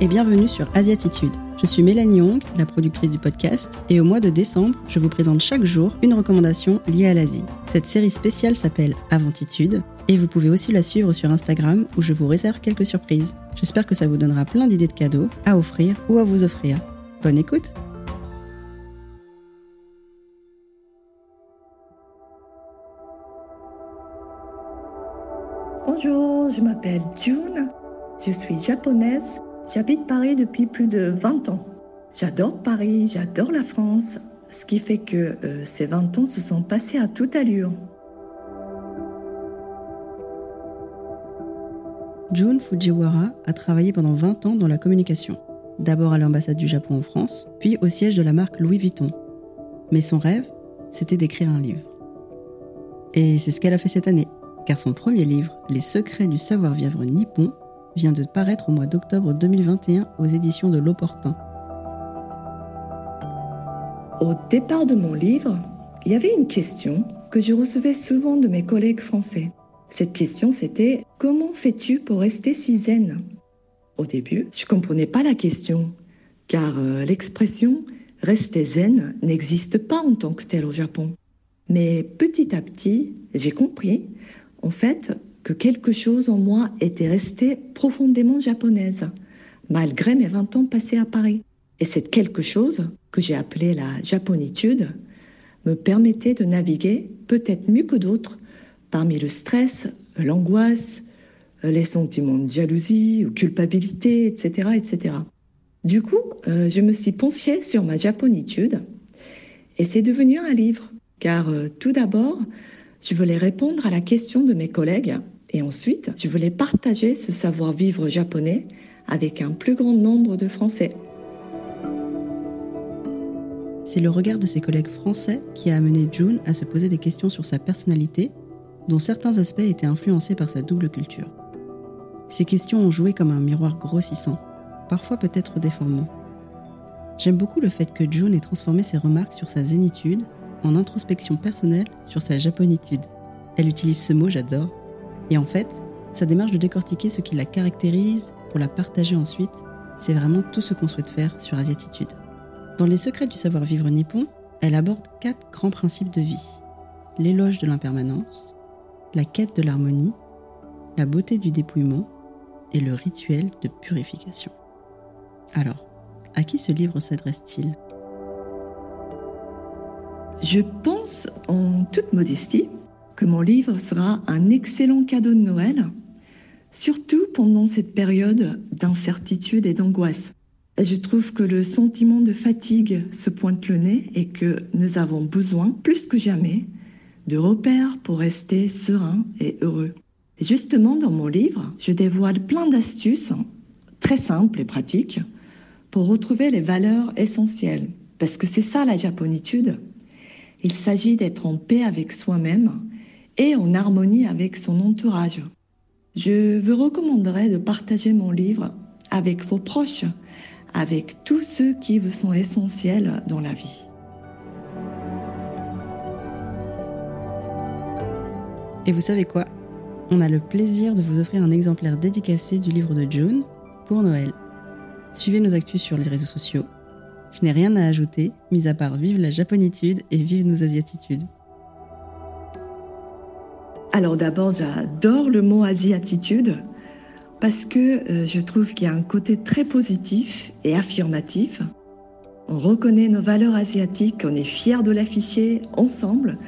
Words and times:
et 0.00 0.06
bienvenue 0.06 0.46
sur 0.46 0.68
Asiatitude. 0.76 1.32
Je 1.60 1.66
suis 1.66 1.82
Mélanie 1.82 2.20
Hong, 2.20 2.40
la 2.56 2.64
productrice 2.64 3.10
du 3.10 3.18
podcast, 3.18 3.76
et 3.88 4.00
au 4.00 4.04
mois 4.04 4.20
de 4.20 4.30
décembre, 4.30 4.78
je 4.88 5.00
vous 5.00 5.08
présente 5.08 5.40
chaque 5.40 5.64
jour 5.64 5.96
une 6.00 6.14
recommandation 6.14 6.80
liée 6.86 7.08
à 7.08 7.14
l'Asie. 7.14 7.42
Cette 7.66 7.84
série 7.84 8.12
spéciale 8.12 8.54
s'appelle 8.54 8.94
Aventitude, 9.10 9.82
et 10.06 10.16
vous 10.16 10.28
pouvez 10.28 10.48
aussi 10.48 10.70
la 10.70 10.84
suivre 10.84 11.12
sur 11.12 11.32
Instagram 11.32 11.86
où 11.96 12.02
je 12.02 12.12
vous 12.12 12.28
réserve 12.28 12.60
quelques 12.60 12.86
surprises. 12.86 13.34
J'espère 13.56 13.84
que 13.84 13.96
ça 13.96 14.06
vous 14.06 14.16
donnera 14.16 14.44
plein 14.44 14.68
d'idées 14.68 14.86
de 14.86 14.92
cadeaux 14.92 15.28
à 15.44 15.58
offrir 15.58 15.96
ou 16.08 16.18
à 16.18 16.24
vous 16.24 16.44
offrir. 16.44 16.78
Bonne 17.24 17.36
écoute 17.36 17.72
Bonjour, 25.84 26.48
je 26.48 26.60
m'appelle 26.60 27.02
June, 27.20 27.68
je 28.24 28.30
suis 28.30 28.60
japonaise, 28.60 29.40
j'habite 29.72 30.06
Paris 30.06 30.36
depuis 30.36 30.66
plus 30.66 30.86
de 30.86 31.12
20 31.16 31.48
ans. 31.48 31.64
J'adore 32.18 32.56
Paris, 32.58 33.06
j'adore 33.06 33.52
la 33.52 33.62
France, 33.62 34.18
ce 34.50 34.64
qui 34.64 34.78
fait 34.78 34.98
que 34.98 35.36
euh, 35.44 35.64
ces 35.64 35.86
20 35.86 36.18
ans 36.18 36.26
se 36.26 36.40
sont 36.40 36.62
passés 36.62 36.98
à 36.98 37.06
toute 37.06 37.36
allure. 37.36 37.72
June 42.32 42.60
Fujiwara 42.60 43.30
a 43.46 43.52
travaillé 43.52 43.92
pendant 43.92 44.12
20 44.12 44.46
ans 44.46 44.54
dans 44.54 44.68
la 44.68 44.78
communication, 44.78 45.38
d'abord 45.78 46.12
à 46.12 46.18
l'ambassade 46.18 46.56
du 46.56 46.68
Japon 46.68 46.98
en 46.98 47.02
France, 47.02 47.48
puis 47.58 47.78
au 47.80 47.88
siège 47.88 48.16
de 48.16 48.22
la 48.22 48.32
marque 48.32 48.60
Louis 48.60 48.78
Vuitton. 48.78 49.08
Mais 49.92 50.02
son 50.02 50.18
rêve, 50.18 50.50
c'était 50.90 51.16
d'écrire 51.16 51.48
un 51.48 51.60
livre. 51.60 51.88
Et 53.14 53.38
c'est 53.38 53.50
ce 53.50 53.60
qu'elle 53.60 53.72
a 53.72 53.78
fait 53.78 53.88
cette 53.88 54.08
année, 54.08 54.28
car 54.66 54.78
son 54.78 54.92
premier 54.92 55.24
livre, 55.24 55.58
Les 55.70 55.80
secrets 55.80 56.28
du 56.28 56.36
savoir-vivre 56.36 57.04
nippon, 57.04 57.52
vient 57.96 58.12
de 58.12 58.24
paraître 58.24 58.68
au 58.68 58.72
mois 58.72 58.86
d'octobre 58.86 59.32
2021 59.34 60.08
aux 60.18 60.26
éditions 60.26 60.70
de 60.70 60.78
L'Opportun. 60.78 61.36
Au 64.20 64.34
départ 64.50 64.86
de 64.86 64.94
mon 64.94 65.14
livre, 65.14 65.58
il 66.04 66.12
y 66.12 66.14
avait 66.14 66.34
une 66.34 66.46
question 66.46 67.04
que 67.30 67.40
je 67.40 67.52
recevais 67.52 67.94
souvent 67.94 68.36
de 68.36 68.48
mes 68.48 68.64
collègues 68.64 69.00
français. 69.00 69.52
Cette 69.90 70.12
question, 70.12 70.52
c'était 70.52 71.04
Comment 71.18 71.52
fais-tu 71.54 72.00
pour 72.00 72.20
rester 72.20 72.54
si 72.54 72.78
zen? 72.78 73.20
Au 73.96 74.06
début, 74.06 74.48
je 74.52 74.64
ne 74.64 74.68
comprenais 74.68 75.06
pas 75.06 75.22
la 75.22 75.34
question, 75.34 75.92
car 76.46 76.78
euh, 76.78 77.04
l'expression 77.04 77.84
rester 78.22 78.64
zen 78.64 79.16
n'existe 79.22 79.78
pas 79.78 80.00
en 80.00 80.14
tant 80.14 80.32
que 80.32 80.44
telle 80.44 80.64
au 80.64 80.72
Japon. 80.72 81.14
Mais 81.68 82.02
petit 82.02 82.54
à 82.54 82.62
petit, 82.62 83.14
j'ai 83.34 83.50
compris, 83.50 84.06
en 84.62 84.70
fait, 84.70 85.12
que 85.48 85.54
quelque 85.54 85.92
chose 85.92 86.28
en 86.28 86.36
moi 86.36 86.68
était 86.82 87.08
resté 87.08 87.56
profondément 87.56 88.38
japonaise, 88.38 89.08
malgré 89.70 90.14
mes 90.14 90.28
20 90.28 90.56
ans 90.56 90.66
passés 90.66 90.98
à 90.98 91.06
Paris. 91.06 91.42
Et 91.80 91.86
cette 91.86 92.10
quelque 92.10 92.42
chose, 92.42 92.90
que 93.12 93.22
j'ai 93.22 93.34
appelé 93.34 93.72
la 93.72 93.88
japonitude, 94.02 94.90
me 95.64 95.74
permettait 95.74 96.34
de 96.34 96.44
naviguer, 96.44 97.10
peut-être 97.28 97.70
mieux 97.70 97.84
que 97.84 97.96
d'autres, 97.96 98.38
parmi 98.90 99.18
le 99.18 99.30
stress, 99.30 99.88
l'angoisse, 100.18 101.00
les 101.62 101.86
sentiments 101.86 102.36
de 102.36 102.50
jalousie 102.50 103.24
ou 103.24 103.30
culpabilité, 103.30 104.26
etc., 104.26 104.72
etc. 104.76 105.14
Du 105.82 106.02
coup, 106.02 106.20
euh, 106.46 106.68
je 106.68 106.82
me 106.82 106.92
suis 106.92 107.12
penchée 107.12 107.62
sur 107.62 107.84
ma 107.84 107.96
japonitude 107.96 108.82
et 109.78 109.84
c'est 109.84 110.02
devenu 110.02 110.38
un 110.38 110.52
livre, 110.52 110.92
car 111.20 111.48
euh, 111.48 111.68
tout 111.70 111.92
d'abord, 111.92 112.38
je 113.00 113.14
voulais 113.14 113.38
répondre 113.38 113.86
à 113.86 113.90
la 113.90 114.02
question 114.02 114.44
de 114.44 114.52
mes 114.52 114.68
collègues 114.68 115.16
et 115.50 115.62
ensuite, 115.62 116.12
je 116.16 116.28
voulais 116.28 116.50
partager 116.50 117.14
ce 117.14 117.32
savoir-vivre 117.32 118.08
japonais 118.08 118.66
avec 119.06 119.40
un 119.40 119.50
plus 119.50 119.74
grand 119.74 119.94
nombre 119.94 120.36
de 120.36 120.48
Français. 120.48 120.94
C'est 123.84 124.00
le 124.00 124.10
regard 124.10 124.38
de 124.38 124.46
ses 124.46 124.60
collègues 124.60 124.90
français 124.90 125.40
qui 125.54 125.70
a 125.70 125.76
amené 125.76 126.08
June 126.12 126.40
à 126.44 126.52
se 126.52 126.66
poser 126.66 126.90
des 126.90 126.98
questions 126.98 127.30
sur 127.30 127.46
sa 127.46 127.58
personnalité 127.58 128.30
dont 128.86 128.98
certains 128.98 129.38
aspects 129.38 129.60
étaient 129.60 129.86
influencés 129.86 130.34
par 130.34 130.50
sa 130.50 130.60
double 130.60 130.90
culture. 130.90 131.30
Ces 132.28 132.44
questions 132.44 132.80
ont 132.80 132.90
joué 132.90 133.14
comme 133.14 133.30
un 133.30 133.40
miroir 133.40 133.78
grossissant, 133.78 134.38
parfois 134.90 135.16
peut-être 135.16 135.58
déformant. 135.58 136.06
J'aime 137.16 137.38
beaucoup 137.38 137.60
le 137.60 137.70
fait 137.70 137.94
que 137.94 138.10
June 138.10 138.34
ait 138.34 138.40
transformé 138.40 138.82
ses 138.82 138.98
remarques 138.98 139.32
sur 139.32 139.48
sa 139.48 139.64
zénitude 139.64 140.24
en 140.62 140.76
introspection 140.76 141.36
personnelle 141.36 141.88
sur 142.04 142.20
sa 142.20 142.36
japonitude. 142.36 143.00
Elle 143.56 143.68
utilise 143.68 144.00
ce 144.00 144.12
mot, 144.12 144.28
j'adore. 144.28 144.68
Et 145.30 145.38
en 145.38 145.44
fait, 145.44 145.82
sa 146.12 146.26
démarche 146.26 146.52
de 146.52 146.58
décortiquer 146.58 147.10
ce 147.10 147.20
qui 147.20 147.36
la 147.36 147.44
caractérise 147.44 148.32
pour 148.50 148.58
la 148.58 148.68
partager 148.68 149.16
ensuite, 149.16 149.50
c'est 149.98 150.14
vraiment 150.14 150.42
tout 150.52 150.60
ce 150.60 150.74
qu'on 150.74 150.88
souhaite 150.88 151.10
faire 151.10 151.40
sur 151.40 151.58
Asiatitude. 151.58 152.08
Dans 152.78 152.86
Les 152.86 152.96
secrets 152.96 153.26
du 153.26 153.36
savoir-vivre 153.36 153.88
nippon, 153.88 154.26
elle 154.60 154.74
aborde 154.74 155.06
quatre 155.20 155.50
grands 155.50 155.70
principes 155.70 156.10
de 156.10 156.20
vie. 156.20 156.60
L'éloge 157.18 157.58
de 157.58 157.66
l'impermanence, 157.66 158.54
la 159.14 159.24
quête 159.24 159.56
de 159.56 159.62
l'harmonie, 159.62 160.14
la 160.96 161.06
beauté 161.06 161.38
du 161.38 161.50
dépouillement 161.50 162.08
et 162.72 162.80
le 162.80 162.94
rituel 162.94 163.50
de 163.62 163.68
purification. 163.68 164.52
Alors, 165.54 165.84
à 166.34 166.42
qui 166.42 166.58
ce 166.58 166.72
livre 166.72 167.00
s'adresse-t-il? 167.00 167.74
Je 170.42 170.60
pense, 170.60 171.26
en 171.48 171.84
toute 171.84 172.12
modestie, 172.12 172.68
que 173.18 173.24
mon 173.24 173.40
livre 173.40 173.78
sera 173.78 174.22
un 174.28 174.48
excellent 174.48 175.02
cadeau 175.02 175.30
de 175.30 175.40
Noël, 175.40 175.90
surtout 176.70 177.26
pendant 177.34 177.66
cette 177.66 177.92
période 177.92 178.62
d'incertitude 178.70 179.66
et 179.66 179.74
d'angoisse. 179.74 180.34
Je 180.80 180.94
trouve 180.94 181.32
que 181.32 181.42
le 181.42 181.64
sentiment 181.64 182.20
de 182.20 182.32
fatigue 182.32 183.06
se 183.10 183.28
pointe 183.28 183.66
le 183.66 183.78
nez 183.78 184.04
et 184.14 184.28
que 184.28 184.62
nous 184.72 184.98
avons 184.98 185.24
besoin, 185.24 185.72
plus 185.82 186.06
que 186.06 186.16
jamais, 186.16 186.66
de 187.26 187.36
repères 187.36 187.98
pour 188.04 188.20
rester 188.20 188.68
serein 188.68 189.24
et 189.40 189.56
heureux. 189.62 189.94
justement, 190.40 190.94
dans 190.94 191.10
mon 191.10 191.26
livre, 191.26 191.74
je 191.80 191.90
dévoile 191.90 192.46
plein 192.46 192.70
d'astuces 192.70 193.32
très 193.98 194.18
simples 194.18 194.60
et 194.60 194.64
pratiques 194.64 195.18
pour 195.90 196.06
retrouver 196.06 196.52
les 196.52 196.60
valeurs 196.60 197.12
essentielles. 197.16 197.90
Parce 198.20 198.36
que 198.36 198.46
c'est 198.46 198.62
ça 198.62 198.84
la 198.84 198.96
japonitude. 198.96 199.80
Il 200.62 200.72
s'agit 200.72 201.16
d'être 201.16 201.46
en 201.46 201.56
paix 201.56 201.82
avec 201.82 202.12
soi-même 202.12 202.80
et 203.38 203.54
en 203.54 203.72
harmonie 203.74 204.26
avec 204.26 204.56
son 204.56 204.80
entourage. 204.80 205.42
Je 206.16 206.58
vous 206.58 206.76
recommanderais 206.76 207.48
de 207.48 207.58
partager 207.58 208.12
mon 208.12 208.30
livre 208.30 208.74
avec 209.10 209.42
vos 209.44 209.58
proches, 209.58 210.04
avec 210.74 211.16
tous 211.24 211.42
ceux 211.42 211.74
qui 211.74 211.98
vous 211.98 212.10
sont 212.10 212.32
essentiels 212.32 213.22
dans 213.28 213.40
la 213.40 213.52
vie. 213.52 213.84
Et 218.86 218.92
vous 218.92 219.00
savez 219.00 219.24
quoi? 219.24 219.44
On 220.10 220.20
a 220.20 220.28
le 220.28 220.40
plaisir 220.40 220.94
de 220.94 221.02
vous 221.02 221.18
offrir 221.18 221.42
un 221.42 221.50
exemplaire 221.50 221.98
dédicacé 221.98 222.58
du 222.58 222.70
livre 222.70 222.94
de 222.94 223.10
June 223.10 223.44
pour 223.86 224.02
Noël. 224.02 224.32
Suivez 225.12 225.40
nos 225.40 225.54
actus 225.54 225.82
sur 225.82 225.98
les 225.98 226.08
réseaux 226.08 226.26
sociaux. 226.26 226.64
Je 227.30 227.44
n'ai 227.44 227.52
rien 227.52 227.76
à 227.76 227.86
ajouter, 227.86 228.32
mis 228.50 228.66
à 228.66 228.74
part 228.74 228.96
vive 228.96 229.20
la 229.20 229.30
japonitude 229.30 230.00
et 230.10 230.16
vive 230.16 230.46
nos 230.46 230.62
asiatitudes. 230.62 231.24
Alors 233.92 234.16
d'abord, 234.16 234.52
j'adore 234.52 235.30
le 235.30 235.42
mot 235.42 235.64
asiatitude 235.64 236.56
parce 237.40 237.64
que 237.64 238.10
euh, 238.10 238.26
je 238.26 238.40
trouve 238.40 238.74
qu'il 238.74 238.86
y 238.86 238.90
a 238.90 238.94
un 238.94 239.02
côté 239.02 239.36
très 239.36 239.64
positif 239.64 240.52
et 240.64 240.74
affirmatif. 240.74 241.62
On 242.48 242.58
reconnaît 242.58 243.08
nos 243.08 243.22
valeurs 243.22 243.54
asiatiques, 243.54 244.22
on 244.24 244.34
est 244.34 244.44
fier 244.44 244.82
de 244.82 244.90
l'afficher 244.90 245.62
ensemble 245.76 246.38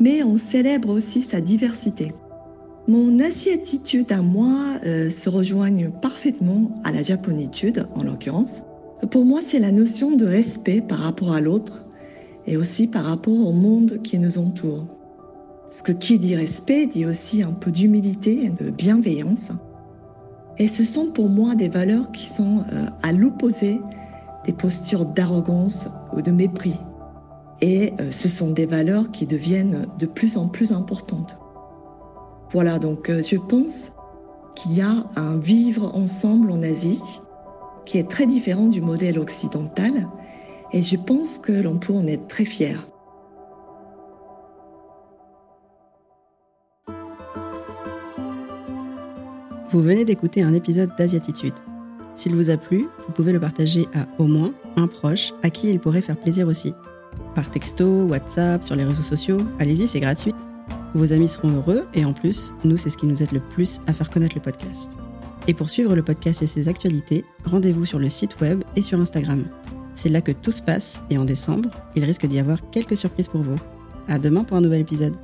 mais 0.00 0.22
on 0.22 0.36
célèbre 0.36 0.90
aussi 0.90 1.22
sa 1.22 1.40
diversité. 1.40 2.12
Mon 2.86 3.18
asiatitude 3.18 4.10
à 4.12 4.22
moi 4.22 4.78
euh, 4.86 5.10
se 5.10 5.28
rejoigne 5.28 5.90
parfaitement 5.90 6.70
à 6.84 6.92
la 6.92 7.02
japonitude, 7.02 7.86
en 7.94 8.02
l'occurrence. 8.02 8.62
Pour 9.10 9.24
moi, 9.24 9.40
c'est 9.42 9.58
la 9.58 9.72
notion 9.72 10.16
de 10.16 10.24
respect 10.24 10.80
par 10.80 10.98
rapport 10.98 11.32
à 11.32 11.40
l'autre 11.40 11.84
et 12.46 12.56
aussi 12.56 12.86
par 12.86 13.04
rapport 13.04 13.46
au 13.46 13.52
monde 13.52 14.00
qui 14.02 14.18
nous 14.18 14.38
entoure. 14.38 14.86
Ce 15.70 15.82
que 15.82 15.92
qui 15.92 16.18
dit 16.18 16.34
respect 16.34 16.86
dit 16.86 17.04
aussi 17.04 17.42
un 17.42 17.52
peu 17.52 17.70
d'humilité 17.70 18.44
et 18.44 18.50
de 18.50 18.70
bienveillance. 18.70 19.52
Et 20.58 20.66
ce 20.66 20.84
sont 20.84 21.06
pour 21.06 21.28
moi 21.28 21.54
des 21.54 21.68
valeurs 21.68 22.10
qui 22.10 22.26
sont 22.26 22.64
euh, 22.72 22.86
à 23.02 23.12
l'opposé 23.12 23.80
des 24.44 24.52
postures 24.52 25.04
d'arrogance 25.04 25.88
ou 26.12 26.22
de 26.22 26.30
mépris. 26.30 26.80
Et 27.60 27.92
euh, 28.00 28.10
ce 28.10 28.28
sont 28.28 28.50
des 28.50 28.66
valeurs 28.66 29.10
qui 29.10 29.26
deviennent 29.26 29.86
de 29.98 30.06
plus 30.06 30.36
en 30.36 30.48
plus 30.48 30.72
importantes. 30.72 31.36
Voilà, 32.52 32.78
donc 32.78 33.10
euh, 33.10 33.22
je 33.22 33.36
pense 33.36 33.92
qu'il 34.54 34.74
y 34.74 34.80
a 34.80 35.04
un 35.16 35.36
vivre 35.36 35.94
ensemble 35.94 36.50
en 36.50 36.62
Asie 36.62 37.02
qui 37.84 37.98
est 37.98 38.08
très 38.08 38.26
différent 38.26 38.66
du 38.66 38.80
modèle 38.80 39.18
occidental 39.18 40.08
et 40.72 40.82
je 40.82 40.96
pense 40.96 41.38
que 41.38 41.52
l'on 41.52 41.78
peut 41.78 41.92
en 41.92 42.06
être 42.06 42.26
très 42.26 42.44
fier. 42.44 42.88
Vous 49.70 49.82
venez 49.82 50.06
d'écouter 50.06 50.40
un 50.42 50.54
épisode 50.54 50.92
d'Asiatitude. 50.96 51.52
S'il 52.16 52.34
vous 52.34 52.48
a 52.48 52.56
plu, 52.56 52.88
vous 53.06 53.12
pouvez 53.12 53.32
le 53.32 53.40
partager 53.40 53.86
à 53.94 54.06
au 54.18 54.26
moins 54.26 54.54
un 54.76 54.86
proche 54.86 55.34
à 55.42 55.50
qui 55.50 55.68
il 55.70 55.78
pourrait 55.78 56.00
faire 56.00 56.16
plaisir 56.16 56.48
aussi. 56.48 56.72
Par 57.34 57.50
texto, 57.50 58.06
WhatsApp, 58.06 58.64
sur 58.64 58.76
les 58.76 58.84
réseaux 58.84 59.02
sociaux, 59.02 59.36
allez-y, 59.58 59.86
c'est 59.86 60.00
gratuit. 60.00 60.34
Vos 60.94 61.12
amis 61.12 61.28
seront 61.28 61.50
heureux 61.50 61.86
et 61.92 62.06
en 62.06 62.14
plus, 62.14 62.54
nous, 62.64 62.78
c'est 62.78 62.88
ce 62.88 62.96
qui 62.96 63.06
nous 63.06 63.22
aide 63.22 63.32
le 63.32 63.40
plus 63.40 63.80
à 63.86 63.92
faire 63.92 64.08
connaître 64.08 64.36
le 64.36 64.40
podcast. 64.40 64.92
Et 65.48 65.52
pour 65.52 65.68
suivre 65.68 65.94
le 65.94 66.02
podcast 66.02 66.40
et 66.40 66.46
ses 66.46 66.70
actualités, 66.70 67.26
rendez-vous 67.44 67.84
sur 67.84 67.98
le 67.98 68.08
site 68.08 68.40
web 68.40 68.64
et 68.74 68.80
sur 68.80 68.98
Instagram. 68.98 69.44
C'est 69.94 70.08
là 70.08 70.22
que 70.22 70.32
tout 70.32 70.52
se 70.52 70.62
passe 70.62 71.02
et 71.10 71.18
en 71.18 71.26
décembre, 71.26 71.68
il 71.94 72.04
risque 72.04 72.24
d'y 72.24 72.38
avoir 72.38 72.70
quelques 72.70 72.96
surprises 72.96 73.28
pour 73.28 73.42
vous. 73.42 73.58
À 74.08 74.18
demain 74.18 74.44
pour 74.44 74.56
un 74.56 74.62
nouvel 74.62 74.80
épisode. 74.80 75.14